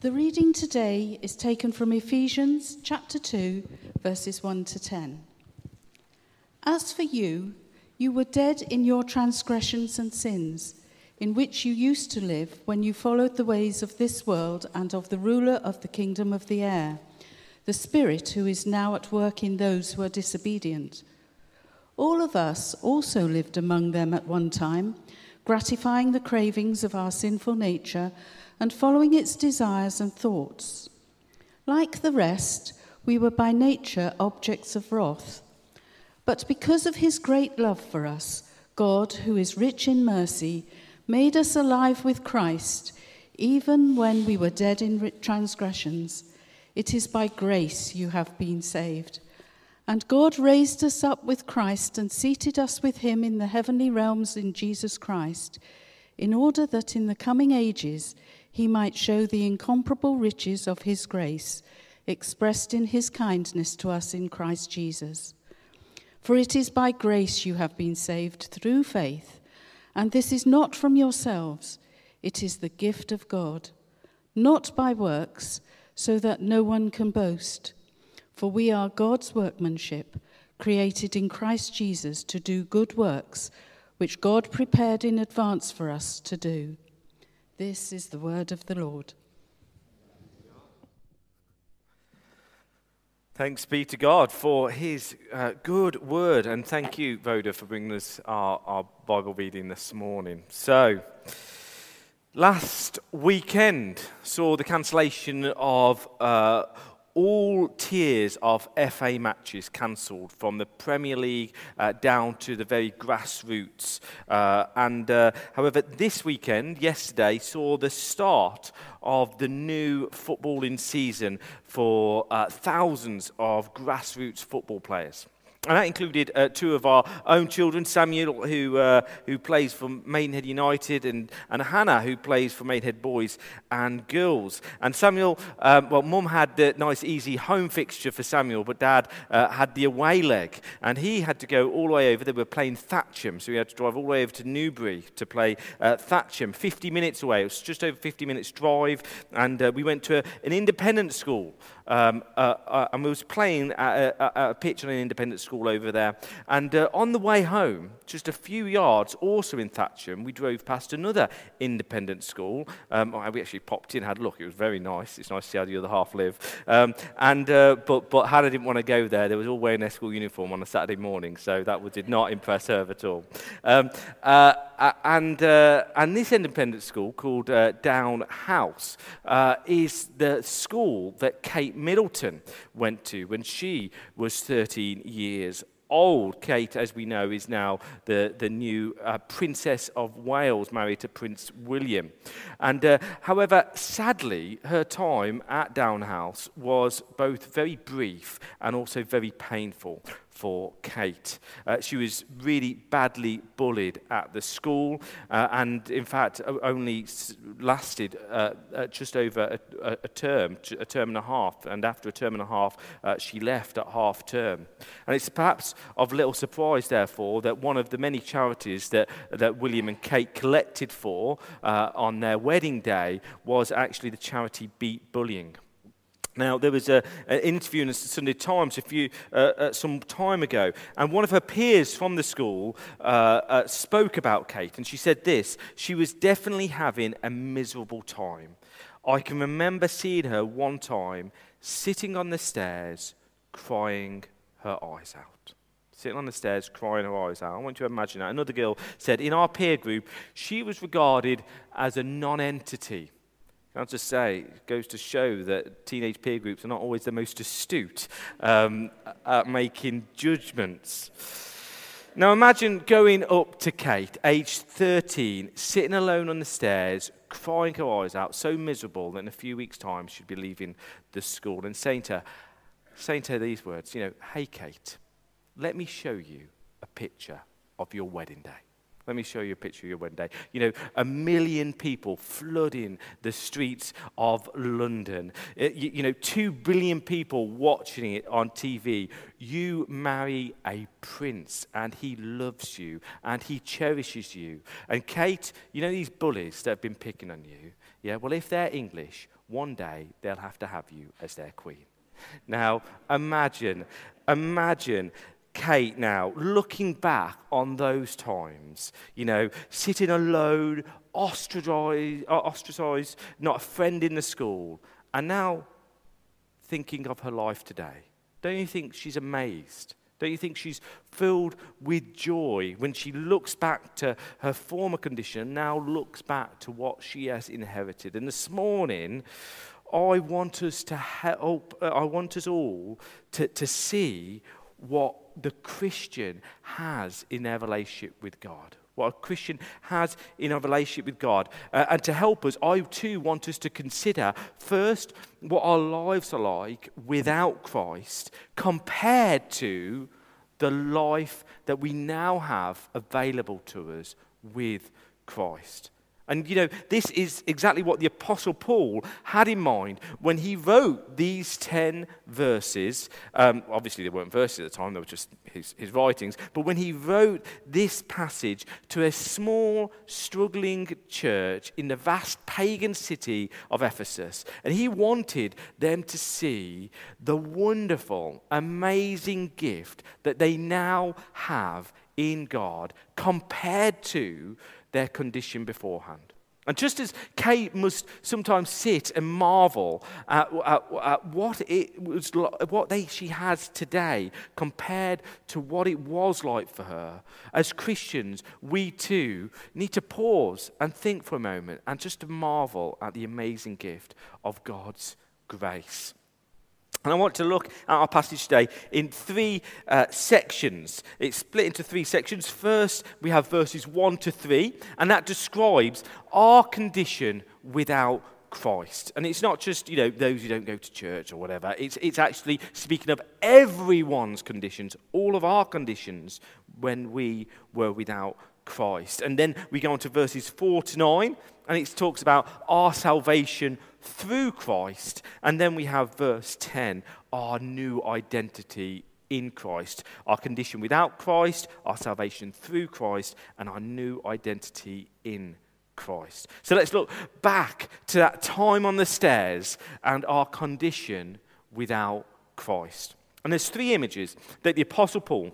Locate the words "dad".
138.78-139.08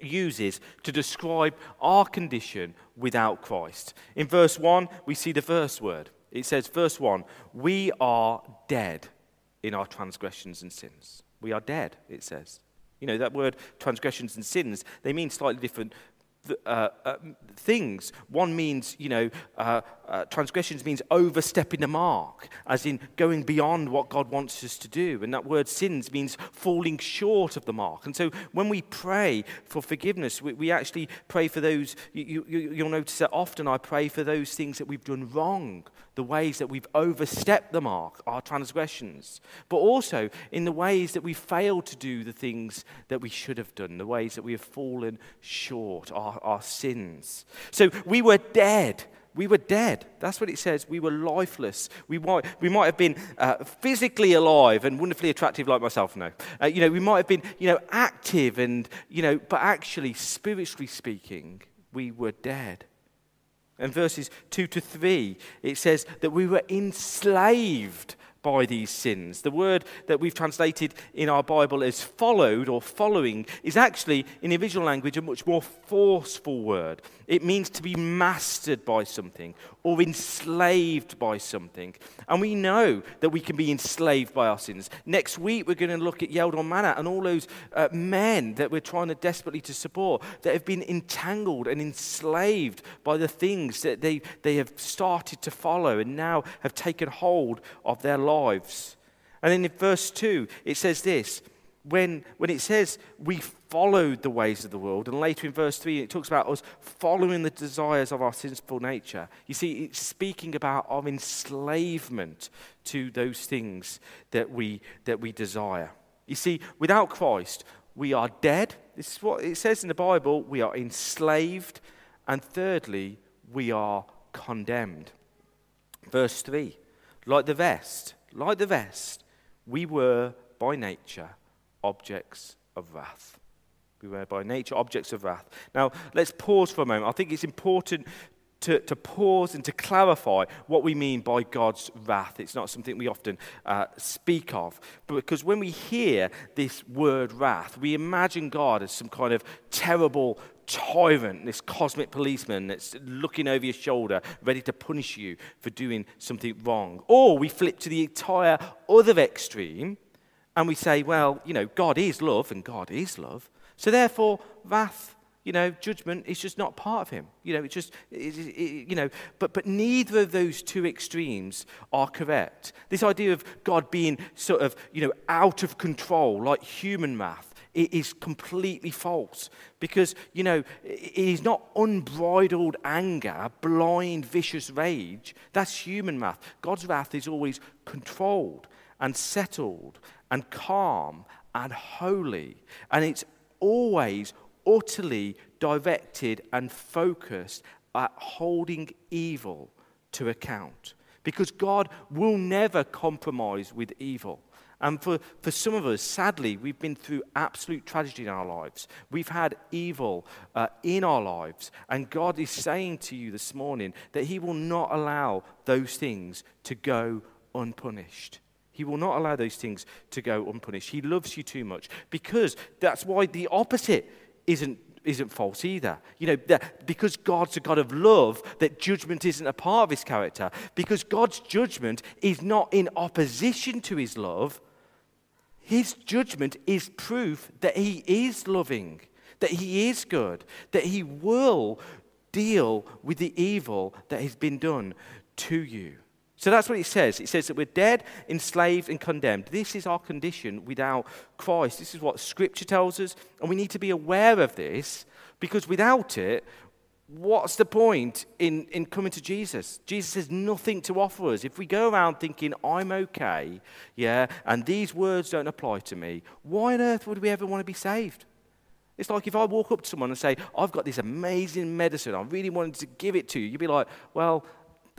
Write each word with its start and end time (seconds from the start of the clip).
uses 0.00 0.60
to 0.84 0.92
describe 0.92 1.54
our 1.80 2.04
condition 2.04 2.74
without 2.96 3.42
Christ. 3.42 3.94
In 4.14 4.26
verse 4.26 4.58
1, 4.58 4.88
we 5.06 5.14
see 5.14 5.32
the 5.32 5.42
first 5.42 5.80
word 5.80 6.10
it 6.30 6.46
says, 6.46 6.68
verse 6.68 7.00
1 7.00 7.24
We 7.52 7.90
are 8.00 8.42
dead 8.68 9.08
in 9.62 9.74
our 9.74 9.86
transgressions 9.86 10.62
and 10.62 10.72
sins. 10.72 11.22
We 11.40 11.52
are 11.52 11.60
dead, 11.60 11.96
it 12.08 12.22
says. 12.22 12.60
You 13.00 13.06
know, 13.06 13.18
that 13.18 13.32
word 13.32 13.56
transgressions 13.78 14.34
and 14.36 14.44
sins, 14.44 14.84
they 15.02 15.12
mean 15.12 15.30
slightly 15.30 15.60
different 15.60 15.94
uh, 16.66 16.88
uh, 17.04 17.16
things. 17.56 18.12
One 18.28 18.56
means, 18.56 18.96
you 18.98 19.08
know, 19.08 19.30
uh, 19.56 19.82
uh, 20.08 20.24
transgressions 20.24 20.84
means 20.84 21.02
overstepping 21.10 21.80
the 21.80 21.88
mark, 21.88 22.48
as 22.66 22.86
in 22.86 22.98
going 23.16 23.42
beyond 23.42 23.88
what 23.90 24.08
God 24.08 24.30
wants 24.30 24.64
us 24.64 24.78
to 24.78 24.88
do. 24.88 25.22
And 25.22 25.32
that 25.34 25.44
word 25.44 25.68
sins 25.68 26.12
means 26.12 26.36
falling 26.52 26.98
short 26.98 27.56
of 27.56 27.64
the 27.64 27.72
mark. 27.72 28.06
And 28.06 28.16
so 28.16 28.30
when 28.52 28.68
we 28.68 28.82
pray 28.82 29.44
for 29.64 29.82
forgiveness, 29.82 30.40
we, 30.40 30.54
we 30.54 30.70
actually 30.70 31.08
pray 31.28 31.48
for 31.48 31.60
those, 31.60 31.94
you, 32.12 32.44
you, 32.48 32.72
you'll 32.72 32.88
notice 32.88 33.18
that 33.18 33.30
often 33.32 33.68
I 33.68 33.78
pray 33.78 34.08
for 34.08 34.24
those 34.24 34.54
things 34.54 34.78
that 34.78 34.86
we've 34.86 35.04
done 35.04 35.30
wrong, 35.30 35.84
the 36.14 36.22
ways 36.24 36.58
that 36.58 36.68
we've 36.68 36.86
overstepped 36.94 37.72
the 37.72 37.80
mark, 37.80 38.22
our 38.26 38.40
transgressions, 38.40 39.40
but 39.68 39.76
also 39.76 40.30
in 40.50 40.64
the 40.64 40.72
ways 40.72 41.12
that 41.12 41.22
we 41.22 41.32
failed 41.32 41.86
to 41.86 41.96
do 41.96 42.24
the 42.24 42.32
things 42.32 42.84
that 43.08 43.20
we 43.20 43.28
should 43.28 43.58
have 43.58 43.74
done, 43.74 43.98
the 43.98 44.06
ways 44.06 44.34
that 44.34 44.42
we 44.42 44.52
have 44.52 44.60
fallen 44.60 45.18
short, 45.40 46.10
our, 46.10 46.40
our 46.42 46.62
sins. 46.62 47.44
So 47.70 47.90
we 48.04 48.22
were 48.22 48.38
dead 48.38 49.04
we 49.38 49.46
were 49.46 49.56
dead. 49.56 50.04
That's 50.18 50.40
what 50.40 50.50
it 50.50 50.58
says. 50.58 50.88
We 50.88 50.98
were 50.98 51.12
lifeless. 51.12 51.88
We 52.08 52.18
might, 52.18 52.44
we 52.60 52.68
might 52.68 52.86
have 52.86 52.96
been 52.96 53.14
uh, 53.38 53.62
physically 53.62 54.32
alive 54.32 54.84
and 54.84 54.98
wonderfully 54.98 55.30
attractive 55.30 55.68
like 55.68 55.80
myself 55.80 56.16
now. 56.16 56.32
Uh, 56.60 56.66
you 56.66 56.80
know, 56.80 56.90
we 56.90 56.98
might 56.98 57.18
have 57.18 57.28
been, 57.28 57.44
you 57.56 57.68
know, 57.68 57.78
active 57.90 58.58
and, 58.58 58.88
you 59.08 59.22
know, 59.22 59.38
but 59.38 59.60
actually, 59.62 60.12
spiritually 60.12 60.88
speaking, 60.88 61.62
we 61.92 62.10
were 62.10 62.32
dead. 62.32 62.86
And 63.78 63.92
verses 63.92 64.28
2 64.50 64.66
to 64.66 64.80
3, 64.80 65.38
it 65.62 65.78
says 65.78 66.04
that 66.20 66.30
we 66.30 66.48
were 66.48 66.62
enslaved 66.68 68.16
by 68.48 68.64
these 68.64 68.88
sins. 68.88 69.42
The 69.42 69.50
word 69.50 69.84
that 70.06 70.20
we've 70.20 70.32
translated 70.32 70.94
in 71.12 71.28
our 71.28 71.42
Bible 71.42 71.82
as 71.82 72.02
followed 72.02 72.66
or 72.70 72.80
following 72.80 73.44
is 73.62 73.76
actually, 73.76 74.24
in 74.40 74.48
the 74.48 74.56
original 74.56 74.86
language, 74.86 75.18
a 75.18 75.22
much 75.22 75.46
more 75.46 75.60
forceful 75.60 76.62
word. 76.62 77.02
It 77.26 77.44
means 77.44 77.68
to 77.70 77.82
be 77.82 77.94
mastered 77.94 78.86
by 78.86 79.04
something 79.04 79.54
or 79.82 80.00
enslaved 80.00 81.18
by 81.18 81.36
something. 81.36 81.94
And 82.26 82.40
we 82.40 82.54
know 82.54 83.02
that 83.20 83.28
we 83.28 83.40
can 83.40 83.54
be 83.54 83.70
enslaved 83.70 84.32
by 84.32 84.46
our 84.46 84.58
sins. 84.58 84.88
Next 85.04 85.38
week, 85.38 85.68
we're 85.68 85.74
going 85.74 85.98
to 85.98 86.02
look 86.02 86.22
at 86.22 86.30
Yeldall 86.30 86.66
Manor 86.66 86.94
and 86.96 87.06
all 87.06 87.20
those 87.20 87.48
uh, 87.74 87.88
men 87.92 88.54
that 88.54 88.70
we're 88.70 88.80
trying 88.80 89.08
to 89.08 89.14
desperately 89.14 89.60
to 89.60 89.74
support 89.74 90.22
that 90.40 90.54
have 90.54 90.64
been 90.64 90.82
entangled 90.84 91.68
and 91.68 91.82
enslaved 91.82 92.80
by 93.04 93.18
the 93.18 93.28
things 93.28 93.82
that 93.82 94.00
they, 94.00 94.22
they 94.40 94.56
have 94.56 94.72
started 94.76 95.42
to 95.42 95.50
follow 95.50 95.98
and 95.98 96.16
now 96.16 96.44
have 96.60 96.74
taken 96.74 97.08
hold 97.10 97.60
of 97.84 98.00
their 98.00 98.16
lives. 98.16 98.37
And 99.42 99.52
then 99.52 99.64
in 99.64 99.70
verse 99.70 100.10
2, 100.10 100.48
it 100.64 100.76
says 100.76 101.02
this 101.02 101.42
when, 101.84 102.24
when 102.36 102.50
it 102.50 102.60
says 102.60 102.98
we 103.18 103.36
followed 103.36 104.22
the 104.22 104.30
ways 104.30 104.64
of 104.64 104.70
the 104.70 104.78
world, 104.78 105.08
and 105.08 105.20
later 105.20 105.46
in 105.46 105.52
verse 105.52 105.78
3, 105.78 106.00
it 106.00 106.10
talks 106.10 106.28
about 106.28 106.48
us 106.48 106.62
following 106.80 107.42
the 107.42 107.50
desires 107.50 108.12
of 108.12 108.20
our 108.20 108.32
sinful 108.32 108.80
nature. 108.80 109.28
You 109.46 109.54
see, 109.54 109.84
it's 109.84 110.00
speaking 110.00 110.54
about 110.54 110.86
our 110.88 111.06
enslavement 111.06 112.50
to 112.84 113.10
those 113.10 113.46
things 113.46 114.00
that 114.32 114.50
we, 114.50 114.80
that 115.04 115.20
we 115.20 115.32
desire. 115.32 115.92
You 116.26 116.34
see, 116.34 116.60
without 116.78 117.08
Christ, 117.08 117.64
we 117.94 118.12
are 118.12 118.28
dead. 118.40 118.74
This 118.96 119.16
is 119.16 119.22
what 119.22 119.42
it 119.42 119.56
says 119.56 119.82
in 119.82 119.88
the 119.88 119.94
Bible. 119.94 120.42
We 120.42 120.60
are 120.60 120.76
enslaved. 120.76 121.80
And 122.26 122.42
thirdly, 122.42 123.18
we 123.50 123.72
are 123.72 124.04
condemned. 124.32 125.12
Verse 126.10 126.42
3 126.42 126.76
like 127.26 127.44
the 127.44 127.54
vest, 127.54 128.14
like 128.32 128.58
the 128.58 128.66
rest, 128.66 129.24
we 129.66 129.86
were 129.86 130.34
by 130.58 130.76
nature 130.76 131.30
objects 131.82 132.56
of 132.76 132.94
wrath. 132.94 133.38
We 134.02 134.08
were 134.08 134.26
by 134.26 134.42
nature 134.42 134.76
objects 134.76 135.12
of 135.12 135.24
wrath. 135.24 135.48
Now, 135.74 135.90
let's 136.14 136.32
pause 136.36 136.70
for 136.70 136.82
a 136.82 136.86
moment. 136.86 137.06
I 137.06 137.12
think 137.12 137.32
it's 137.32 137.44
important 137.44 138.06
to, 138.60 138.80
to 138.80 138.96
pause 138.96 139.54
and 139.54 139.64
to 139.64 139.72
clarify 139.72 140.44
what 140.66 140.82
we 140.82 140.94
mean 140.94 141.20
by 141.20 141.42
God's 141.42 141.90
wrath. 142.06 142.40
It's 142.40 142.54
not 142.54 142.70
something 142.70 142.98
we 142.98 143.08
often 143.08 143.38
uh, 143.64 143.86
speak 143.96 144.52
of. 144.54 144.80
Because 145.06 145.44
when 145.44 145.58
we 145.60 145.70
hear 145.70 146.30
this 146.54 146.86
word 146.88 147.32
wrath, 147.32 147.78
we 147.78 147.94
imagine 147.94 148.48
God 148.48 148.82
as 148.82 148.92
some 148.92 149.08
kind 149.08 149.32
of 149.32 149.44
terrible 149.70 150.38
tyrant, 150.66 151.46
this 151.46 151.60
cosmic 151.60 152.10
policeman 152.10 152.66
that's 152.66 152.94
looking 153.04 153.48
over 153.48 153.64
your 153.64 153.72
shoulder, 153.72 154.20
ready 154.42 154.60
to 154.62 154.72
punish 154.72 155.16
you 155.16 155.36
for 155.60 155.70
doing 155.70 156.04
something 156.18 156.54
wrong. 156.62 157.02
Or 157.06 157.38
we 157.38 157.48
flip 157.48 157.78
to 157.80 157.88
the 157.88 158.02
entire 158.02 158.58
other 158.88 159.18
extreme 159.18 159.96
and 160.56 160.66
we 160.66 160.74
say, 160.74 161.02
well, 161.02 161.40
you 161.44 161.54
know, 161.54 161.66
God 161.66 161.96
is 161.98 162.20
love 162.20 162.50
and 162.50 162.64
God 162.64 162.90
is 162.90 163.18
love. 163.18 163.48
So 163.76 163.90
therefore, 163.90 164.40
wrath 164.64 165.14
you 165.44 165.52
know, 165.52 165.70
judgment 165.70 166.24
is 166.26 166.38
just 166.38 166.58
not 166.58 166.76
part 166.76 167.02
of 167.02 167.10
him. 167.10 167.26
You 167.42 167.54
know, 167.54 167.64
it's 167.64 167.74
just, 167.74 167.92
it, 168.10 168.36
it, 168.36 168.88
you 168.88 168.96
know, 168.96 169.08
but, 169.38 169.52
but 169.52 169.66
neither 169.66 170.20
of 170.20 170.32
those 170.32 170.62
two 170.62 170.86
extremes 170.86 171.64
are 171.92 172.08
correct. 172.08 172.72
This 172.88 173.02
idea 173.02 173.32
of 173.32 173.44
God 173.64 173.90
being 173.90 174.18
sort 174.34 174.60
of, 174.60 174.76
you 174.92 175.00
know, 175.00 175.12
out 175.28 175.62
of 175.62 175.78
control, 175.78 176.42
like 176.42 176.62
human 176.62 177.18
wrath, 177.18 177.54
it 177.74 177.94
is 177.94 178.12
completely 178.12 178.90
false 178.90 179.50
because, 179.78 180.14
you 180.32 180.42
know, 180.42 180.64
it 180.82 181.12
is 181.16 181.42
not 181.42 181.62
unbridled 181.76 182.76
anger, 182.84 183.50
blind, 183.60 184.26
vicious 184.26 184.70
rage. 184.70 185.34
That's 185.52 185.86
human 185.86 186.18
wrath. 186.18 186.40
God's 186.60 186.86
wrath 186.86 187.14
is 187.14 187.28
always 187.28 187.60
controlled 187.84 188.66
and 189.00 189.16
settled 189.16 190.00
and 190.30 190.50
calm 190.50 191.24
and 191.54 191.72
holy. 191.72 192.56
And 192.90 193.04
it's 193.04 193.24
always 193.60 194.32
utterly 194.68 195.36
directed 195.58 196.42
and 196.52 196.70
focused 196.70 197.62
at 197.94 198.12
holding 198.16 198.90
evil 199.10 199.70
to 200.12 200.28
account. 200.28 200.94
Because 201.24 201.50
God 201.50 201.88
will 202.10 202.38
never 202.38 202.84
compromise 202.84 203.72
with 203.72 203.92
evil. 203.98 204.40
And 204.80 205.02
for, 205.02 205.18
for 205.42 205.50
some 205.50 205.74
of 205.74 205.86
us, 205.86 206.00
sadly, 206.00 206.56
we've 206.56 206.78
been 206.78 206.94
through 206.94 207.22
absolute 207.34 207.84
tragedy 207.84 208.22
in 208.22 208.28
our 208.28 208.46
lives. 208.46 208.86
We've 209.10 209.28
had 209.28 209.56
evil 209.72 210.24
uh, 210.54 210.68
in 210.84 211.02
our 211.02 211.20
lives. 211.20 211.72
And 211.88 212.08
God 212.08 212.38
is 212.38 212.50
saying 212.50 212.98
to 212.98 213.16
you 213.16 213.32
this 213.32 213.54
morning 213.54 213.92
that 214.12 214.24
He 214.24 214.38
will 214.38 214.54
not 214.54 214.90
allow 214.92 215.42
those 215.64 215.96
things 215.96 216.44
to 216.64 216.76
go 216.76 217.22
unpunished. 217.54 218.38
He 218.70 218.84
will 218.84 218.96
not 218.96 219.18
allow 219.18 219.34
those 219.34 219.56
things 219.56 219.84
to 220.12 220.22
go 220.22 220.48
unpunished. 220.48 220.90
He 220.90 221.00
loves 221.00 221.36
you 221.36 221.42
too 221.42 221.64
much 221.64 221.88
because 222.10 222.56
that's 222.78 223.04
why 223.04 223.26
the 223.26 223.48
opposite 223.50 224.08
isn't 224.48 224.78
isn't 225.04 225.32
false 225.32 225.64
either. 225.64 225.98
You 226.18 226.26
know, 226.26 226.58
because 226.84 227.16
God's 227.16 227.56
a 227.56 227.60
God 227.60 227.78
of 227.78 227.92
love, 227.92 228.42
that 228.58 228.78
judgment 228.78 229.24
isn't 229.24 229.46
a 229.46 229.52
part 229.52 229.84
of 229.84 229.90
his 229.90 230.04
character. 230.04 230.50
Because 230.74 231.02
God's 231.02 231.40
judgment 231.40 232.02
is 232.20 232.42
not 232.42 232.72
in 232.74 232.88
opposition 232.94 233.80
to 233.82 233.96
his 233.96 234.18
love, 234.18 234.60
his 235.60 235.94
judgment 235.94 236.56
is 236.66 236.90
proof 236.90 237.50
that 237.60 237.76
he 237.76 238.04
is 238.06 238.46
loving, 238.48 239.00
that 239.40 239.50
he 239.50 239.88
is 239.88 240.04
good, 240.04 240.44
that 240.72 240.84
he 240.84 241.02
will 241.02 241.80
deal 242.32 242.84
with 243.02 243.18
the 243.18 243.32
evil 243.40 243.94
that 244.08 244.20
has 244.20 244.36
been 244.36 244.58
done 244.58 244.94
to 245.36 245.56
you. 245.56 245.94
So 246.38 246.52
that's 246.52 246.68
what 246.68 246.78
it 246.78 246.86
says. 246.86 247.18
It 247.18 247.28
says 247.28 247.48
that 247.48 247.56
we're 247.56 247.66
dead, 247.66 248.04
enslaved, 248.28 248.88
and 248.88 249.00
condemned. 249.00 249.46
This 249.46 249.74
is 249.74 249.86
our 249.88 249.98
condition 249.98 250.64
without 250.64 251.06
Christ. 251.36 251.80
This 251.80 251.96
is 251.96 252.00
what 252.00 252.20
Scripture 252.20 252.64
tells 252.64 253.00
us. 253.00 253.16
And 253.40 253.50
we 253.50 253.56
need 253.56 253.70
to 253.70 253.78
be 253.80 253.90
aware 253.90 254.38
of 254.38 254.54
this 254.54 255.04
because 255.40 255.68
without 255.68 256.16
it, 256.16 256.44
what's 257.08 257.56
the 257.56 257.64
point 257.64 258.26
in, 258.38 258.66
in 258.70 258.86
coming 258.86 259.10
to 259.10 259.20
Jesus? 259.20 259.80
Jesus 259.84 260.14
has 260.14 260.30
nothing 260.30 260.80
to 260.82 261.00
offer 261.00 261.32
us. 261.32 261.44
If 261.44 261.58
we 261.58 261.66
go 261.66 261.90
around 261.90 262.20
thinking, 262.20 262.54
I'm 262.62 262.92
okay, 262.92 263.60
yeah, 263.96 264.28
and 264.46 264.64
these 264.64 264.94
words 264.94 265.30
don't 265.30 265.48
apply 265.48 265.80
to 265.80 265.96
me, 265.96 266.22
why 266.42 266.74
on 266.74 266.80
earth 266.80 267.08
would 267.08 267.18
we 267.18 267.30
ever 267.30 267.46
want 267.46 267.60
to 267.60 267.64
be 267.64 267.72
saved? 267.72 268.26
It's 268.96 269.10
like 269.10 269.26
if 269.26 269.36
I 269.36 269.44
walk 269.44 269.72
up 269.72 269.82
to 269.82 269.88
someone 269.88 270.10
and 270.10 270.18
say, 270.18 270.36
I've 270.56 270.72
got 270.72 270.84
this 270.84 270.98
amazing 270.98 271.76
medicine, 271.76 272.14
I 272.14 272.22
really 272.22 272.50
wanted 272.50 272.74
to 272.76 272.86
give 272.86 273.16
it 273.16 273.28
to 273.30 273.40
you, 273.40 273.46
you'd 273.46 273.58
be 273.58 273.66
like, 273.66 273.88
well, 274.12 274.44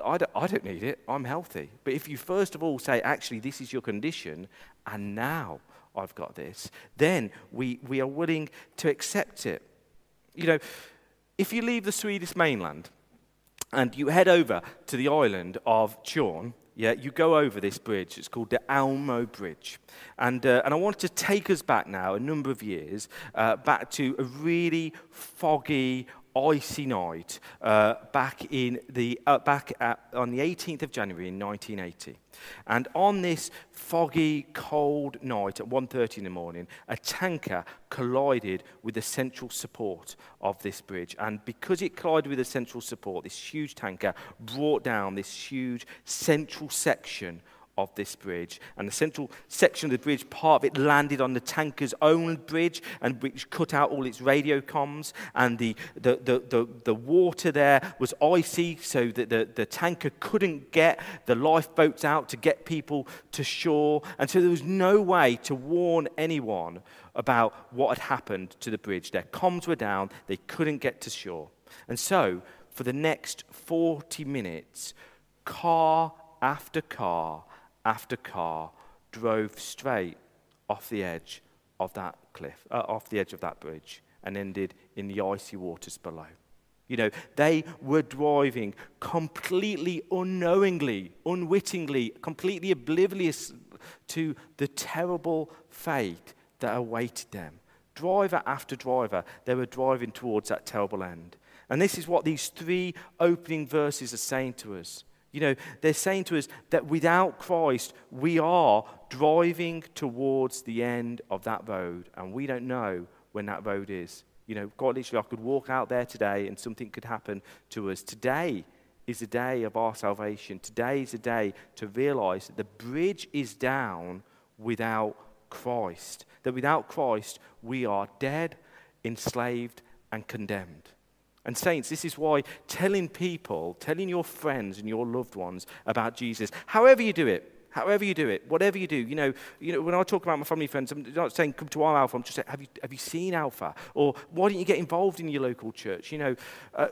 I 0.03 0.17
don't, 0.17 0.31
I 0.35 0.47
don't 0.47 0.63
need 0.63 0.83
it. 0.83 0.99
I'm 1.07 1.23
healthy. 1.23 1.69
But 1.83 1.93
if 1.93 2.07
you 2.07 2.17
first 2.17 2.55
of 2.55 2.63
all 2.63 2.79
say, 2.79 3.01
actually, 3.01 3.39
this 3.39 3.61
is 3.61 3.73
your 3.73 3.81
condition, 3.81 4.47
and 4.85 5.15
now 5.15 5.59
I've 5.95 6.15
got 6.15 6.35
this, 6.35 6.71
then 6.97 7.31
we, 7.51 7.79
we 7.87 8.01
are 8.01 8.07
willing 8.07 8.49
to 8.77 8.89
accept 8.89 9.45
it. 9.45 9.61
You 10.35 10.47
know, 10.47 10.59
if 11.37 11.53
you 11.53 11.61
leave 11.61 11.85
the 11.85 11.91
Swedish 11.91 12.35
mainland 12.35 12.89
and 13.71 13.95
you 13.95 14.07
head 14.07 14.27
over 14.27 14.61
to 14.87 14.97
the 14.97 15.07
island 15.07 15.57
of 15.65 16.01
Tjörn, 16.03 16.53
yeah, 16.75 16.93
you 16.93 17.11
go 17.11 17.37
over 17.37 17.59
this 17.59 17.77
bridge. 17.77 18.17
It's 18.17 18.29
called 18.29 18.51
the 18.51 18.61
Almö 18.69 19.29
Bridge. 19.29 19.79
And, 20.17 20.45
uh, 20.45 20.61
and 20.63 20.73
I 20.73 20.77
want 20.77 20.97
to 20.99 21.09
take 21.09 21.49
us 21.49 21.61
back 21.61 21.87
now, 21.87 22.13
a 22.13 22.19
number 22.19 22.51
of 22.51 22.63
years, 22.63 23.09
uh, 23.35 23.57
back 23.57 23.91
to 23.91 24.15
a 24.17 24.23
really 24.23 24.93
foggy, 25.11 26.07
icy 26.35 26.85
night 26.85 27.39
uh, 27.61 27.95
back, 28.11 28.45
in 28.51 28.79
the, 28.89 29.19
uh, 29.25 29.39
back 29.39 29.73
at, 29.79 29.99
on 30.13 30.31
the 30.31 30.39
18th 30.39 30.83
of 30.83 30.91
January 30.91 31.27
in 31.27 31.39
1980. 31.39 32.17
And 32.67 32.87
on 32.93 33.21
this 33.21 33.51
foggy, 33.71 34.43
cold 34.53 35.17
night 35.23 35.59
at 35.59 35.67
1.30 35.67 36.19
in 36.19 36.23
the 36.25 36.29
morning, 36.29 36.67
a 36.87 36.97
tanker 36.97 37.65
collided 37.89 38.63
with 38.83 38.95
the 38.95 39.01
central 39.01 39.49
support 39.49 40.15
of 40.41 40.61
this 40.61 40.81
bridge. 40.81 41.15
And 41.19 41.43
because 41.45 41.81
it 41.81 41.95
collided 41.95 42.29
with 42.29 42.39
the 42.39 42.45
central 42.45 42.81
support, 42.81 43.23
this 43.23 43.53
huge 43.53 43.75
tanker 43.75 44.13
brought 44.39 44.83
down 44.83 45.15
this 45.15 45.33
huge 45.33 45.87
central 46.05 46.69
section 46.69 47.41
of 47.83 47.95
this 47.95 48.15
bridge. 48.15 48.59
And 48.77 48.87
the 48.87 48.91
central 48.91 49.31
section 49.47 49.87
of 49.87 49.91
the 49.91 50.03
bridge, 50.03 50.29
part 50.29 50.61
of 50.61 50.65
it 50.65 50.77
landed 50.77 51.21
on 51.21 51.33
the 51.33 51.39
tanker's 51.39 51.93
own 52.01 52.37
bridge 52.37 52.81
and 53.01 53.21
which 53.21 53.49
cut 53.49 53.73
out 53.73 53.91
all 53.91 54.05
its 54.05 54.21
radio 54.21 54.61
comms. 54.61 55.13
And 55.35 55.57
the, 55.57 55.75
the, 55.95 56.19
the, 56.23 56.39
the, 56.39 56.67
the 56.83 56.95
water 56.95 57.51
there 57.51 57.95
was 57.99 58.13
icy, 58.21 58.77
so 58.81 59.07
that 59.07 59.29
the, 59.29 59.47
the 59.53 59.65
tanker 59.65 60.11
couldn't 60.19 60.71
get 60.71 60.99
the 61.25 61.35
lifeboats 61.35 62.03
out 62.03 62.29
to 62.29 62.37
get 62.37 62.65
people 62.65 63.07
to 63.33 63.43
shore. 63.43 64.01
And 64.17 64.29
so 64.29 64.41
there 64.41 64.49
was 64.49 64.63
no 64.63 65.01
way 65.01 65.37
to 65.43 65.55
warn 65.55 66.07
anyone 66.17 66.81
about 67.15 67.53
what 67.71 67.97
had 67.97 68.07
happened 68.07 68.51
to 68.61 68.69
the 68.69 68.77
bridge. 68.77 69.11
Their 69.11 69.23
comms 69.23 69.67
were 69.67 69.75
down, 69.75 70.09
they 70.27 70.37
couldn't 70.37 70.77
get 70.77 71.01
to 71.01 71.09
shore. 71.09 71.49
And 71.87 71.99
so, 71.99 72.41
for 72.69 72.83
the 72.83 72.93
next 72.93 73.43
40 73.51 74.25
minutes, 74.25 74.93
car 75.43 76.13
after 76.41 76.81
car 76.81 77.43
after 77.85 78.15
car 78.15 78.71
drove 79.11 79.59
straight 79.59 80.17
off 80.69 80.89
the 80.89 81.03
edge 81.03 81.41
of 81.79 81.93
that 81.93 82.17
cliff, 82.33 82.67
uh, 82.71 82.83
off 82.87 83.09
the 83.09 83.19
edge 83.19 83.33
of 83.33 83.39
that 83.39 83.59
bridge, 83.59 84.03
and 84.23 84.37
ended 84.37 84.73
in 84.95 85.07
the 85.07 85.21
icy 85.21 85.57
waters 85.57 85.97
below. 85.97 86.27
You 86.87 86.97
know, 86.97 87.09
they 87.35 87.63
were 87.81 88.01
driving 88.01 88.73
completely 88.99 90.01
unknowingly, 90.11 91.11
unwittingly, 91.25 92.13
completely 92.21 92.71
oblivious 92.71 93.53
to 94.07 94.35
the 94.57 94.67
terrible 94.67 95.51
fate 95.69 96.33
that 96.59 96.75
awaited 96.75 97.31
them. 97.31 97.59
Driver 97.93 98.41
after 98.45 98.75
driver, 98.75 99.23
they 99.45 99.55
were 99.55 99.67
driving 99.67 100.11
towards 100.11 100.49
that 100.49 100.65
terrible 100.65 101.03
end. 101.03 101.37
And 101.69 101.81
this 101.81 101.97
is 101.97 102.07
what 102.07 102.25
these 102.25 102.47
three 102.47 102.95
opening 103.19 103.67
verses 103.67 104.13
are 104.13 104.17
saying 104.17 104.53
to 104.53 104.75
us. 104.75 105.03
You 105.31 105.41
know, 105.41 105.55
they're 105.81 105.93
saying 105.93 106.25
to 106.25 106.37
us 106.37 106.47
that 106.71 106.87
without 106.87 107.39
Christ, 107.39 107.93
we 108.11 108.39
are 108.39 108.83
driving 109.09 109.83
towards 109.95 110.63
the 110.63 110.83
end 110.83 111.21
of 111.29 111.43
that 111.43 111.67
road, 111.67 112.09
and 112.15 112.33
we 112.33 112.47
don't 112.47 112.67
know 112.67 113.05
when 113.31 113.45
that 113.45 113.65
road 113.65 113.89
is. 113.89 114.23
You 114.47 114.55
know, 114.55 114.71
quite 114.77 114.95
literally, 114.95 115.23
I 115.23 115.29
could 115.29 115.39
walk 115.39 115.69
out 115.69 115.89
there 115.89 116.05
today 116.05 116.47
and 116.47 116.57
something 116.57 116.89
could 116.89 117.05
happen 117.05 117.43
to 117.69 117.91
us. 117.91 118.01
Today 118.01 118.65
is 119.05 119.19
the 119.19 119.27
day 119.27 119.63
of 119.63 119.77
our 119.77 119.93
salvation. 119.93 120.57
Today 120.59 121.03
is 121.03 121.11
the 121.11 121.19
day 121.19 121.53
to 121.75 121.87
realize 121.87 122.47
that 122.47 122.57
the 122.57 122.63
bridge 122.63 123.27
is 123.31 123.53
down 123.53 124.23
without 124.57 125.15
Christ. 125.51 126.25
That 126.43 126.53
without 126.53 126.87
Christ, 126.87 127.39
we 127.61 127.85
are 127.85 128.07
dead, 128.17 128.55
enslaved, 129.05 129.83
and 130.11 130.27
condemned. 130.27 130.89
And, 131.45 131.57
saints, 131.57 131.89
this 131.89 132.05
is 132.05 132.17
why 132.17 132.43
telling 132.67 133.07
people, 133.07 133.75
telling 133.79 134.09
your 134.09 134.23
friends 134.23 134.77
and 134.77 134.87
your 134.87 135.05
loved 135.05 135.35
ones 135.35 135.65
about 135.85 136.15
Jesus, 136.15 136.51
however 136.67 137.01
you 137.01 137.13
do 137.13 137.27
it, 137.27 137.59
however 137.69 138.03
you 138.03 138.13
do 138.13 138.27
it, 138.29 138.47
whatever 138.49 138.77
you 138.77 138.87
do, 138.87 138.95
you 138.95 139.15
know, 139.15 139.33
you 139.59 139.73
know 139.73 139.81
when 139.81 139.95
I 139.95 140.03
talk 140.03 140.23
about 140.23 140.39
my 140.39 140.45
family 140.45 140.67
friends, 140.67 140.91
I'm 140.91 141.05
not 141.13 141.35
saying 141.35 141.53
come 141.53 141.67
to 141.69 141.83
our 141.83 141.97
Alpha, 141.97 142.17
I'm 142.17 142.23
just 142.23 142.35
saying, 142.35 142.47
have 142.47 142.61
you, 142.61 142.67
have 142.81 142.91
you 142.91 142.97
seen 142.97 143.33
Alpha? 143.33 143.73
Or 143.93 144.15
why 144.31 144.49
don't 144.49 144.59
you 144.59 144.65
get 144.65 144.77
involved 144.77 145.19
in 145.19 145.27
your 145.27 145.43
local 145.43 145.71
church? 145.71 146.11
You 146.11 146.17
know, 146.17 146.35
uh, 146.75 146.87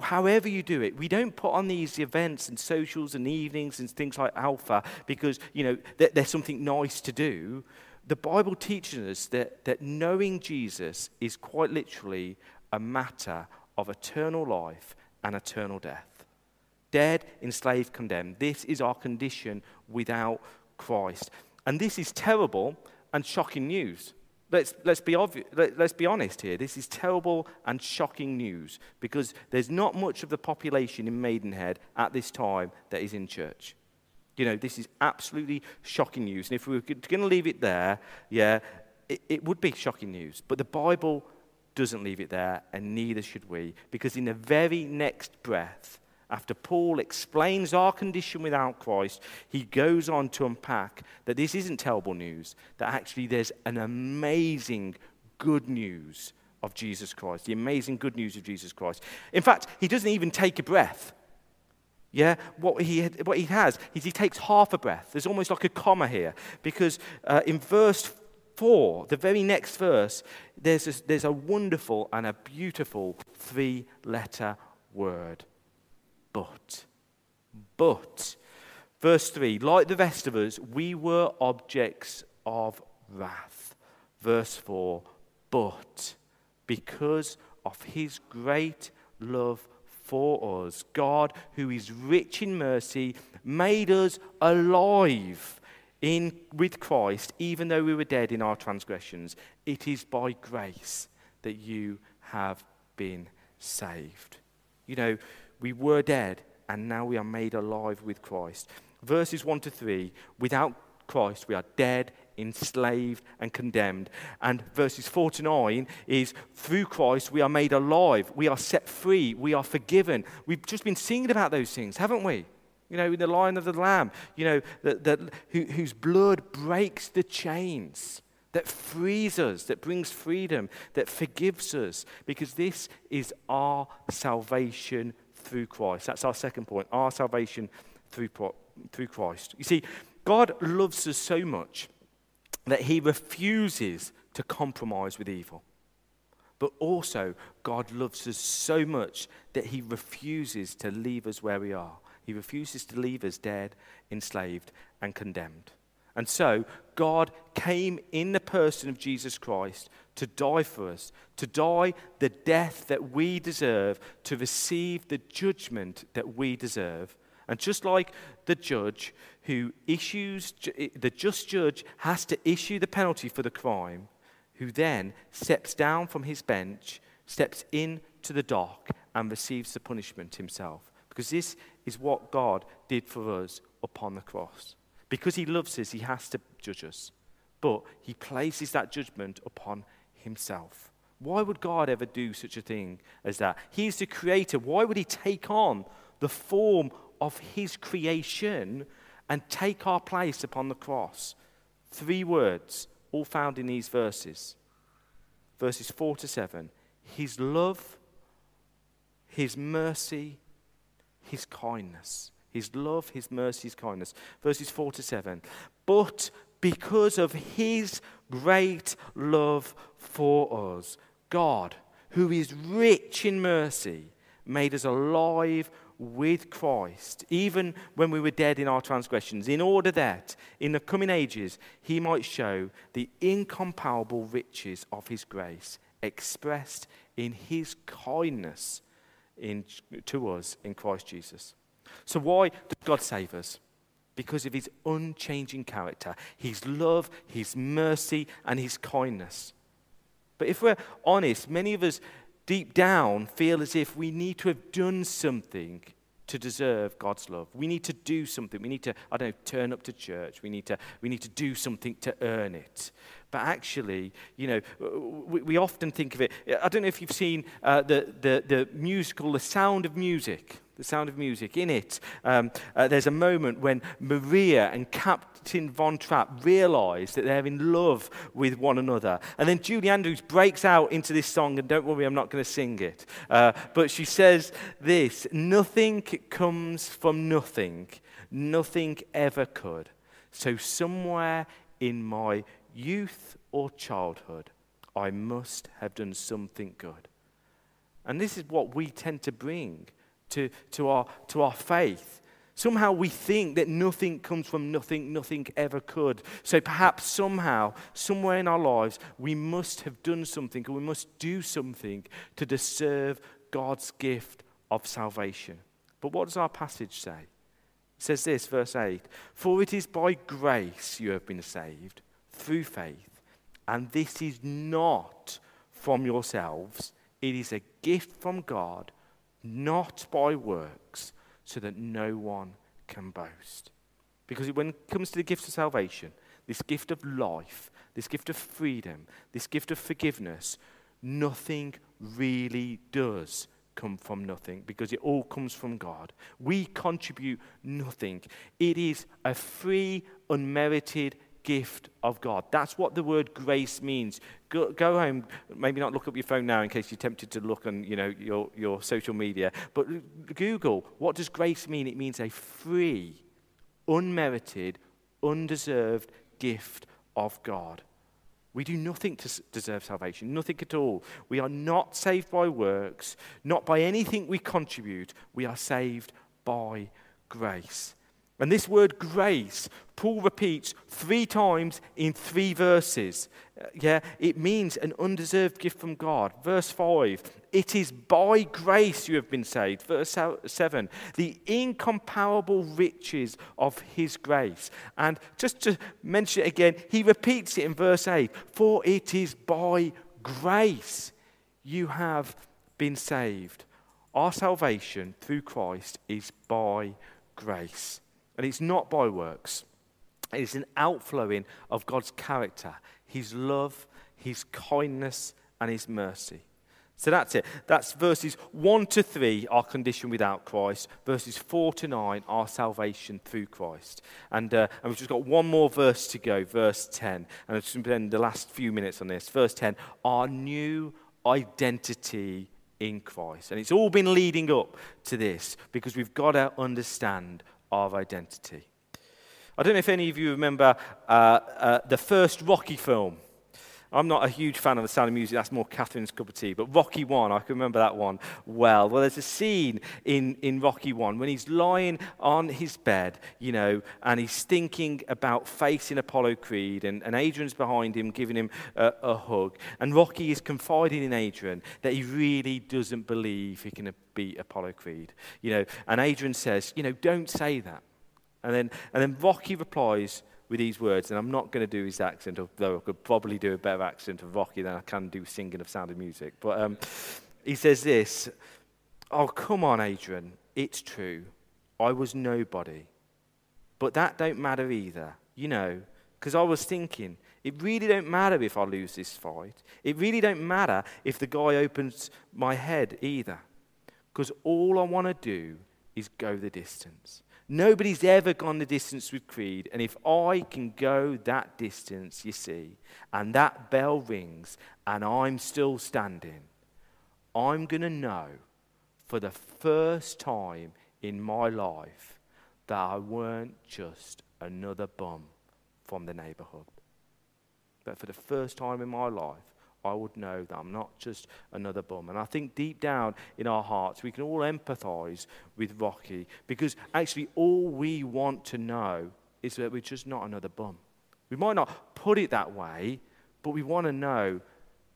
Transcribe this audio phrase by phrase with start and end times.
[0.00, 3.90] however you do it, we don't put on these events and socials and evenings and
[3.90, 7.64] things like Alpha because, you know, there's something nice to do.
[8.06, 12.36] The Bible teaches us that, that knowing Jesus is quite literally
[12.72, 13.46] a matter
[13.80, 14.94] of eternal life
[15.24, 16.24] and eternal death.
[16.90, 18.36] Dead, enslaved, condemned.
[18.38, 20.40] This is our condition without
[20.76, 21.30] Christ.
[21.66, 22.76] And this is terrible
[23.12, 24.14] and shocking news.
[24.50, 26.56] Let's, let's, be obvi- let, let's be honest here.
[26.56, 31.78] This is terrible and shocking news because there's not much of the population in Maidenhead
[31.96, 33.76] at this time that is in church.
[34.36, 36.48] You know, this is absolutely shocking news.
[36.48, 38.58] And if we were going to leave it there, yeah,
[39.08, 40.42] it, it would be shocking news.
[40.46, 41.24] But the Bible
[41.80, 46.52] doesn't leave it there, and neither should we, because in the very next breath, after
[46.52, 52.12] Paul explains our condition without Christ, he goes on to unpack that this isn't terrible
[52.12, 54.94] news, that actually there's an amazing
[55.38, 59.02] good news of Jesus Christ, the amazing good news of Jesus Christ.
[59.32, 61.14] In fact, he doesn't even take a breath.
[62.12, 65.10] Yeah, what he, what he has is he takes half a breath.
[65.12, 68.12] There's almost like a comma here because uh, in verse
[68.60, 70.22] 4, the very next verse,
[70.60, 74.58] there's a, there's a wonderful and a beautiful three letter
[74.92, 75.46] word
[76.34, 76.84] but.
[77.78, 78.36] But.
[79.00, 83.74] Verse 3 Like the rest of us, we were objects of wrath.
[84.20, 85.04] Verse 4
[85.50, 86.16] But
[86.66, 88.90] because of his great
[89.20, 89.66] love
[90.04, 95.59] for us, God, who is rich in mercy, made us alive
[96.02, 99.36] in, with Christ, even though we were dead in our transgressions.
[99.66, 101.08] It is by grace
[101.42, 102.64] that you have
[102.96, 103.28] been
[103.58, 104.38] saved.
[104.86, 105.18] You know,
[105.60, 108.68] we were dead, and now we are made alive with Christ.
[109.02, 110.74] Verses 1 to 3 without
[111.06, 114.10] Christ, we are dead, enslaved, and condemned.
[114.40, 118.88] And verses 4 to 9 is through Christ, we are made alive, we are set
[118.88, 120.24] free, we are forgiven.
[120.46, 122.46] We've just been singing about those things, haven't we?
[122.90, 125.20] You know, in the line of the Lamb, you know, that, that,
[125.50, 128.20] who, whose blood breaks the chains
[128.52, 135.66] that frees us, that brings freedom, that forgives us, because this is our salvation through
[135.66, 136.06] Christ.
[136.06, 137.68] That's our second point our salvation
[138.10, 138.30] through,
[138.90, 139.54] through Christ.
[139.56, 139.82] You see,
[140.24, 141.88] God loves us so much
[142.66, 145.62] that he refuses to compromise with evil.
[146.58, 151.72] But also, God loves us so much that he refuses to leave us where we
[151.72, 151.98] are.
[152.30, 153.74] He refuses to leave us dead,
[154.08, 154.70] enslaved,
[155.02, 155.72] and condemned.
[156.14, 156.64] And so,
[156.94, 162.28] God came in the person of Jesus Christ to die for us, to die the
[162.28, 167.16] death that we deserve, to receive the judgment that we deserve.
[167.48, 168.12] And just like
[168.46, 169.12] the judge
[169.42, 174.06] who issues, eh, the just judge has to issue the penalty for the crime,
[174.54, 180.36] who then steps down from his bench, steps into the dock, and receives the punishment
[180.36, 180.92] himself.
[181.20, 184.74] Because this is what God did for us upon the cross.
[185.10, 187.12] Because he loves us, he has to judge us.
[187.60, 190.90] But he places that judgment upon himself.
[191.18, 193.58] Why would God ever do such a thing as that?
[193.68, 194.58] He's the creator.
[194.58, 195.84] Why would he take on
[196.20, 198.86] the form of his creation
[199.28, 201.34] and take our place upon the cross?
[201.90, 204.56] Three words, all found in these verses.
[205.58, 206.70] Verses 4 to 7.
[207.02, 207.98] His love,
[209.28, 210.38] his mercy,
[211.30, 212.30] his kindness.
[212.50, 214.12] His love, his mercy, his kindness.
[214.42, 215.40] Verses 4 to 7.
[215.86, 220.96] But because of his great love for us.
[221.28, 221.76] God,
[222.10, 224.12] who is rich in mercy,
[224.44, 229.90] made us alive with Christ, even when we were dead in our transgressions, in order
[229.92, 236.86] that in the coming ages he might show the incomparable riches of his grace expressed
[237.18, 238.80] in his kindness
[239.40, 239.64] in,
[240.06, 241.54] to us in Christ Jesus.
[242.04, 243.58] So, why does God save us?
[244.20, 249.54] because of his unchanging character, his love, his mercy, and his kindness.
[250.36, 250.76] But if we're
[251.06, 252.02] honest, many of us
[252.44, 255.82] deep down feel as if we need to have done something
[256.30, 257.48] to deserve God's love.
[257.54, 258.62] We need to do something.
[258.62, 260.42] We need to, I don't know, turn up to church.
[260.42, 262.92] We need to, we need to do something to earn it.
[263.30, 264.60] But actually, you know,
[265.26, 266.32] we, we often think of it.
[266.62, 270.60] I don't know if you've seen uh, the, the, the musical The Sound of Music
[270.80, 271.58] the sound of music.
[271.58, 277.24] In it, um, uh, there's a moment when Maria and Captain Von Trapp realize that
[277.24, 279.20] they're in love with one another.
[279.36, 282.42] And then Julie Andrews breaks out into this song, and don't worry, I'm not going
[282.42, 283.04] to sing it.
[283.28, 287.88] Uh, but she says this Nothing comes from nothing,
[288.30, 289.90] nothing ever could.
[290.32, 291.46] So, somewhere
[291.78, 292.42] in my
[292.74, 294.50] youth or childhood,
[294.96, 297.08] I must have done something good.
[298.06, 299.88] And this is what we tend to bring
[300.30, 302.20] to, to, our, to our faith.
[302.54, 306.22] Somehow we think that nothing comes from nothing, nothing ever could.
[306.42, 311.18] So perhaps somehow, somewhere in our lives, we must have done something or we must
[311.18, 312.04] do something
[312.36, 315.58] to deserve God's gift of salvation.
[316.00, 317.28] But what does our passage say?
[317.98, 319.02] It says this, verse 8
[319.34, 323.22] For it is by grace you have been saved through faith,
[323.66, 325.38] and this is not
[325.70, 328.92] from yourselves, it is a gift from God,
[329.42, 331.12] not by works,
[331.44, 332.54] so that no one
[332.86, 333.70] can boast.
[334.26, 336.12] Because when it comes to the gift of salvation,
[336.46, 340.58] this gift of life, this gift of freedom, this gift of forgiveness,
[341.02, 346.12] nothing really does come from nothing because it all comes from God.
[346.38, 348.22] We contribute nothing.
[348.58, 352.44] It is a free, unmerited gift of God.
[352.50, 354.20] That's what the word grace means.
[354.48, 357.40] Go, go, home, maybe not look up your phone now in case you're tempted to
[357.40, 359.86] look on you know, your, your social media, but
[360.34, 361.86] Google, what does grace mean?
[361.86, 363.22] It means a free,
[363.86, 364.78] unmerited,
[365.22, 367.82] undeserved gift of God.
[368.52, 371.04] We do nothing to deserve salvation, nothing at all.
[371.28, 375.14] We are not saved by works, not by anything we contribute.
[375.34, 376.12] We are saved
[376.44, 376.90] by
[377.28, 377.94] grace.
[378.40, 383.28] And this word grace, Paul repeats three times in three verses.
[383.60, 386.32] Uh, yeah, it means an undeserved gift from God.
[386.42, 387.22] Verse 5,
[387.52, 389.82] it is by grace you have been saved.
[389.82, 394.70] Verse 7, the incomparable riches of his grace.
[394.96, 399.34] And just to mention it again, he repeats it in verse 8, for it is
[399.34, 401.12] by grace
[401.62, 402.34] you have
[402.78, 403.64] been saved.
[404.14, 406.94] Our salvation through Christ is by
[407.36, 408.00] grace.
[408.40, 409.66] And it's not by works,
[410.32, 412.74] it's an outflowing of God's character,
[413.04, 416.40] His love, His kindness, and His mercy.
[416.96, 417.44] So that's it.
[417.66, 420.88] That's verses 1 to 3, our condition without Christ.
[421.04, 424.00] Verses 4 to 9, our salvation through Christ.
[424.32, 427.26] And, uh, and we've just got one more verse to go, verse 10.
[427.46, 429.28] And I'll spend the last few minutes on this.
[429.28, 430.94] Verse 10, our new
[431.26, 432.48] identity
[432.78, 433.50] in Christ.
[433.50, 438.66] And it's all been leading up to this because we've got to understand of identity.
[439.56, 440.74] I don't know if any of you remember
[441.08, 443.18] uh, uh, the first Rocky film.
[443.92, 446.34] I'm not a huge fan of the sound of music, that's more Catherine's cup of
[446.34, 446.52] tea.
[446.52, 448.88] But Rocky 1, I can remember that one well.
[448.88, 453.52] Well, there's a scene in, in Rocky 1 when he's lying on his bed, you
[453.52, 458.50] know, and he's thinking about facing Apollo Creed, and, and Adrian's behind him giving him
[458.76, 459.56] a, a hug.
[459.80, 464.72] And Rocky is confiding in Adrian that he really doesn't believe he can beat Apollo
[464.72, 465.64] Creed, you know.
[465.88, 467.82] And Adrian says, you know, don't say that.
[468.42, 471.84] And then, and then Rocky replies, with these words, and I'm not going to do
[471.84, 475.08] his accent, although I could probably do a better accent of Rocky than I can
[475.08, 476.34] do singing of Sound of Music.
[476.40, 476.76] But um,
[477.44, 478.28] he says this
[479.10, 480.32] Oh, come on, Adrian.
[480.54, 481.24] It's true.
[481.78, 482.84] I was nobody.
[483.78, 485.80] But that don't matter either, you know,
[486.18, 489.62] because I was thinking, it really don't matter if I lose this fight.
[489.82, 493.38] It really don't matter if the guy opens my head either.
[494.12, 495.56] Because all I want to do
[495.96, 497.22] is go the distance.
[497.52, 499.68] Nobody's ever gone the distance with Creed.
[499.72, 502.76] And if I can go that distance, you see,
[503.12, 506.42] and that bell rings and I'm still standing,
[507.34, 508.26] I'm going to know
[509.08, 512.20] for the first time in my life
[512.68, 515.24] that I weren't just another bum
[515.88, 516.66] from the neighborhood.
[517.82, 519.42] But for the first time in my life,
[519.84, 522.08] I would know that I'm not just another bum.
[522.08, 526.76] And I think deep down in our hearts, we can all empathize with Rocky because
[526.94, 529.10] actually all we want to know
[529.42, 530.76] is that we're just not another bum.
[531.30, 533.00] We might not put it that way,
[533.42, 534.40] but we want to know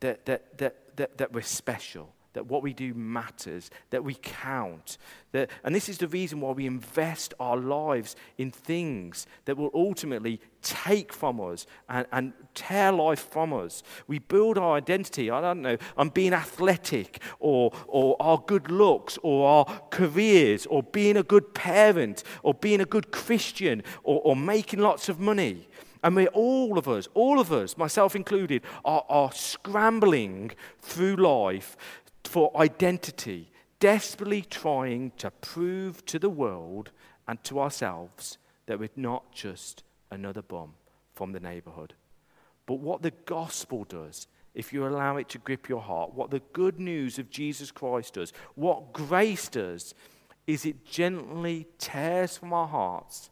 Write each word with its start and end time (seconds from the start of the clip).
that, 0.00 0.26
that, 0.26 0.58
that, 0.58 0.96
that, 0.96 1.18
that 1.18 1.32
we're 1.32 1.42
special 1.42 2.13
that 2.34 2.46
what 2.46 2.62
we 2.62 2.72
do 2.72 2.94
matters, 2.94 3.70
that 3.90 4.04
we 4.04 4.14
count. 4.22 4.98
That, 5.32 5.50
and 5.64 5.74
this 5.74 5.88
is 5.88 5.98
the 5.98 6.08
reason 6.08 6.40
why 6.40 6.52
we 6.52 6.66
invest 6.66 7.34
our 7.40 7.56
lives 7.56 8.14
in 8.38 8.50
things 8.50 9.26
that 9.46 9.56
will 9.56 9.70
ultimately 9.74 10.40
take 10.62 11.12
from 11.12 11.40
us 11.40 11.66
and, 11.88 12.06
and 12.12 12.32
tear 12.54 12.92
life 12.92 13.30
from 13.30 13.52
us. 13.52 13.82
We 14.06 14.18
build 14.18 14.58
our 14.58 14.76
identity, 14.76 15.30
I 15.30 15.40
don't 15.40 15.62
know, 15.62 15.76
on 15.96 16.10
being 16.10 16.32
athletic 16.32 17.22
or, 17.40 17.72
or 17.86 18.16
our 18.20 18.38
good 18.46 18.70
looks 18.70 19.18
or 19.22 19.48
our 19.48 19.80
careers 19.90 20.66
or 20.66 20.82
being 20.82 21.16
a 21.16 21.22
good 21.22 21.54
parent 21.54 22.22
or 22.42 22.54
being 22.54 22.80
a 22.80 22.86
good 22.86 23.10
Christian 23.10 23.82
or, 24.02 24.20
or 24.22 24.36
making 24.36 24.80
lots 24.80 25.08
of 25.08 25.18
money. 25.20 25.68
And 26.04 26.14
we 26.14 26.26
all 26.28 26.76
of 26.76 26.86
us, 26.86 27.08
all 27.14 27.40
of 27.40 27.50
us, 27.50 27.78
myself 27.78 28.14
included, 28.14 28.62
are, 28.84 29.04
are 29.08 29.32
scrambling 29.32 30.50
through 30.82 31.16
life 31.16 31.78
for 32.24 32.56
identity, 32.56 33.50
desperately 33.80 34.42
trying 34.42 35.12
to 35.18 35.30
prove 35.30 36.04
to 36.06 36.18
the 36.18 36.30
world 36.30 36.90
and 37.28 37.42
to 37.44 37.60
ourselves 37.60 38.38
that 38.66 38.78
we're 38.78 38.88
not 38.96 39.32
just 39.32 39.84
another 40.10 40.42
bum 40.42 40.74
from 41.12 41.32
the 41.32 41.40
neighborhood. 41.40 41.94
But 42.66 42.80
what 42.80 43.02
the 43.02 43.12
gospel 43.26 43.84
does, 43.84 44.26
if 44.54 44.72
you 44.72 44.86
allow 44.86 45.16
it 45.16 45.28
to 45.30 45.38
grip 45.38 45.68
your 45.68 45.80
heart, 45.80 46.14
what 46.14 46.30
the 46.30 46.42
good 46.52 46.80
news 46.80 47.18
of 47.18 47.30
Jesus 47.30 47.70
Christ 47.70 48.14
does, 48.14 48.32
what 48.54 48.92
grace 48.92 49.48
does, 49.48 49.94
is 50.46 50.64
it 50.64 50.84
gently 50.84 51.66
tears 51.78 52.36
from 52.36 52.52
our 52.52 52.68
hearts 52.68 53.30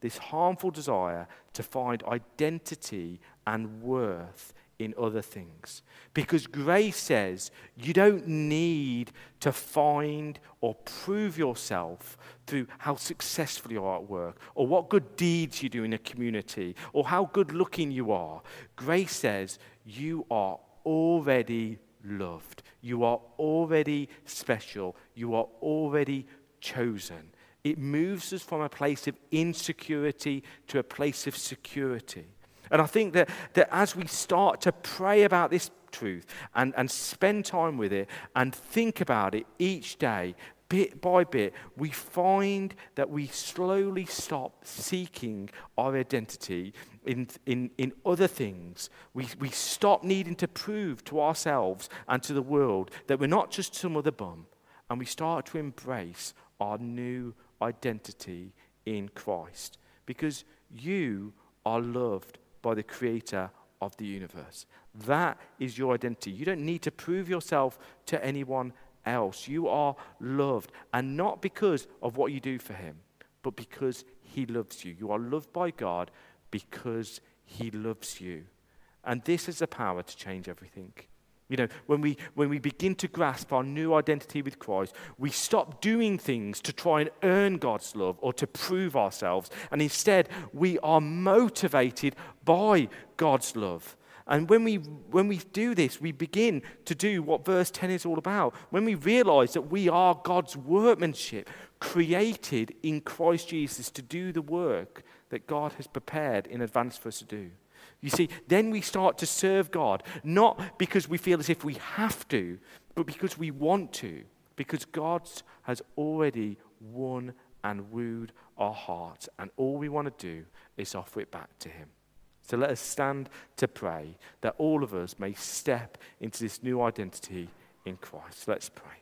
this 0.00 0.18
harmful 0.18 0.70
desire 0.70 1.28
to 1.52 1.62
find 1.62 2.02
identity 2.04 3.20
and 3.46 3.82
worth 3.82 4.52
in 4.84 4.94
other 4.98 5.22
things. 5.22 5.82
Because 6.14 6.46
grace 6.46 6.96
says 6.96 7.50
you 7.76 7.92
don't 7.92 8.26
need 8.26 9.12
to 9.40 9.52
find 9.52 10.38
or 10.60 10.74
prove 10.74 11.38
yourself 11.38 12.18
through 12.46 12.66
how 12.78 12.96
successful 12.96 13.72
you 13.72 13.84
are 13.84 13.96
at 13.96 14.08
work, 14.08 14.38
or 14.54 14.66
what 14.66 14.88
good 14.88 15.16
deeds 15.16 15.62
you 15.62 15.68
do 15.68 15.84
in 15.84 15.92
a 15.92 15.98
community, 15.98 16.76
or 16.92 17.04
how 17.04 17.24
good 17.32 17.52
looking 17.52 17.90
you 17.90 18.12
are. 18.12 18.42
Grace 18.76 19.16
says 19.16 19.58
you 19.84 20.26
are 20.30 20.58
already 20.84 21.78
loved. 22.04 22.62
You 22.80 23.04
are 23.04 23.20
already 23.38 24.08
special. 24.24 24.96
You 25.14 25.34
are 25.34 25.46
already 25.60 26.26
chosen. 26.60 27.30
It 27.64 27.78
moves 27.78 28.32
us 28.32 28.42
from 28.42 28.60
a 28.60 28.68
place 28.68 29.06
of 29.06 29.16
insecurity 29.30 30.42
to 30.68 30.80
a 30.80 30.82
place 30.82 31.26
of 31.26 31.36
security. 31.36 32.26
And 32.72 32.80
I 32.80 32.86
think 32.86 33.12
that, 33.12 33.28
that 33.52 33.68
as 33.70 33.94
we 33.94 34.06
start 34.06 34.62
to 34.62 34.72
pray 34.72 35.22
about 35.22 35.50
this 35.50 35.70
truth 35.92 36.26
and, 36.54 36.72
and 36.76 36.90
spend 36.90 37.44
time 37.44 37.76
with 37.76 37.92
it 37.92 38.08
and 38.34 38.52
think 38.52 39.00
about 39.02 39.34
it 39.34 39.46
each 39.58 39.98
day, 39.98 40.34
bit 40.70 41.02
by 41.02 41.22
bit, 41.22 41.52
we 41.76 41.90
find 41.90 42.74
that 42.94 43.10
we 43.10 43.26
slowly 43.26 44.06
stop 44.06 44.64
seeking 44.64 45.50
our 45.76 45.94
identity 45.94 46.72
in, 47.04 47.28
in, 47.44 47.70
in 47.76 47.92
other 48.06 48.26
things. 48.26 48.88
We, 49.12 49.28
we 49.38 49.50
stop 49.50 50.02
needing 50.02 50.34
to 50.36 50.48
prove 50.48 51.04
to 51.04 51.20
ourselves 51.20 51.90
and 52.08 52.22
to 52.22 52.32
the 52.32 52.40
world 52.40 52.90
that 53.06 53.20
we're 53.20 53.26
not 53.26 53.50
just 53.50 53.74
some 53.74 53.98
other 53.98 54.10
bum, 54.10 54.46
and 54.88 54.98
we 54.98 55.04
start 55.04 55.44
to 55.46 55.58
embrace 55.58 56.32
our 56.58 56.78
new 56.78 57.34
identity 57.60 58.54
in 58.86 59.10
Christ. 59.10 59.76
Because 60.06 60.44
you 60.70 61.34
are 61.66 61.80
loved 61.80 62.38
by 62.62 62.74
the 62.74 62.82
Creator 62.82 63.50
of 63.80 63.96
the 63.96 64.06
universe. 64.06 64.66
That 65.06 65.38
is 65.58 65.76
your 65.76 65.94
identity. 65.94 66.30
You 66.30 66.44
don't 66.44 66.64
need 66.64 66.82
to 66.82 66.90
prove 66.90 67.28
yourself 67.28 67.78
to 68.06 68.24
anyone 68.24 68.72
else. 69.04 69.48
You 69.48 69.68
are 69.68 69.96
loved, 70.20 70.72
and 70.94 71.16
not 71.16 71.42
because 71.42 71.88
of 72.00 72.16
what 72.16 72.32
you 72.32 72.40
do 72.40 72.58
for 72.58 72.74
Him, 72.74 72.96
but 73.42 73.56
because 73.56 74.04
He 74.22 74.46
loves 74.46 74.84
you. 74.84 74.94
You 74.98 75.10
are 75.10 75.18
loved 75.18 75.52
by 75.52 75.70
God 75.72 76.10
because 76.50 77.20
He 77.44 77.70
loves 77.70 78.20
you. 78.20 78.44
And 79.04 79.22
this 79.24 79.48
is 79.48 79.58
the 79.58 79.66
power 79.66 80.02
to 80.02 80.16
change 80.16 80.48
everything. 80.48 80.92
You 81.52 81.58
know, 81.58 81.68
when 81.84 82.00
we, 82.00 82.16
when 82.32 82.48
we 82.48 82.58
begin 82.58 82.94
to 82.94 83.08
grasp 83.08 83.52
our 83.52 83.62
new 83.62 83.92
identity 83.92 84.40
with 84.40 84.58
Christ, 84.58 84.94
we 85.18 85.28
stop 85.28 85.82
doing 85.82 86.16
things 86.16 86.62
to 86.62 86.72
try 86.72 87.02
and 87.02 87.10
earn 87.22 87.58
God's 87.58 87.94
love 87.94 88.16
or 88.22 88.32
to 88.32 88.46
prove 88.46 88.96
ourselves. 88.96 89.50
And 89.70 89.82
instead, 89.82 90.30
we 90.54 90.78
are 90.78 91.02
motivated 91.02 92.16
by 92.46 92.88
God's 93.18 93.54
love. 93.54 93.98
And 94.26 94.48
when 94.48 94.64
we, 94.64 94.76
when 94.76 95.28
we 95.28 95.40
do 95.52 95.74
this, 95.74 96.00
we 96.00 96.10
begin 96.10 96.62
to 96.86 96.94
do 96.94 97.22
what 97.22 97.44
verse 97.44 97.70
10 97.70 97.90
is 97.90 98.06
all 98.06 98.16
about. 98.16 98.54
When 98.70 98.86
we 98.86 98.94
realize 98.94 99.52
that 99.52 99.70
we 99.70 99.90
are 99.90 100.18
God's 100.24 100.56
workmanship, 100.56 101.50
created 101.80 102.74
in 102.82 103.02
Christ 103.02 103.50
Jesus 103.50 103.90
to 103.90 104.00
do 104.00 104.32
the 104.32 104.40
work 104.40 105.02
that 105.28 105.46
God 105.46 105.74
has 105.74 105.86
prepared 105.86 106.46
in 106.46 106.62
advance 106.62 106.96
for 106.96 107.08
us 107.08 107.18
to 107.18 107.26
do. 107.26 107.50
You 108.02 108.10
see, 108.10 108.28
then 108.48 108.70
we 108.70 108.80
start 108.80 109.16
to 109.18 109.26
serve 109.26 109.70
God, 109.70 110.02
not 110.24 110.78
because 110.78 111.08
we 111.08 111.18
feel 111.18 111.38
as 111.38 111.48
if 111.48 111.64
we 111.64 111.74
have 111.74 112.26
to, 112.28 112.58
but 112.94 113.06
because 113.06 113.38
we 113.38 113.50
want 113.50 113.92
to, 113.94 114.24
because 114.56 114.84
God 114.84 115.22
has 115.62 115.80
already 115.96 116.58
won 116.80 117.32
and 117.62 117.92
wooed 117.92 118.32
our 118.58 118.74
hearts, 118.74 119.28
and 119.38 119.50
all 119.56 119.76
we 119.76 119.88
want 119.88 120.18
to 120.18 120.26
do 120.26 120.44
is 120.76 120.94
offer 120.96 121.20
it 121.20 121.30
back 121.30 121.56
to 121.60 121.68
Him. 121.68 121.88
So 122.42 122.56
let 122.56 122.70
us 122.70 122.80
stand 122.80 123.30
to 123.56 123.68
pray 123.68 124.16
that 124.40 124.56
all 124.58 124.82
of 124.82 124.94
us 124.94 125.18
may 125.20 125.32
step 125.32 125.96
into 126.20 126.40
this 126.42 126.60
new 126.60 126.82
identity 126.82 127.48
in 127.86 127.96
Christ. 127.98 128.48
Let's 128.48 128.68
pray. 128.68 129.01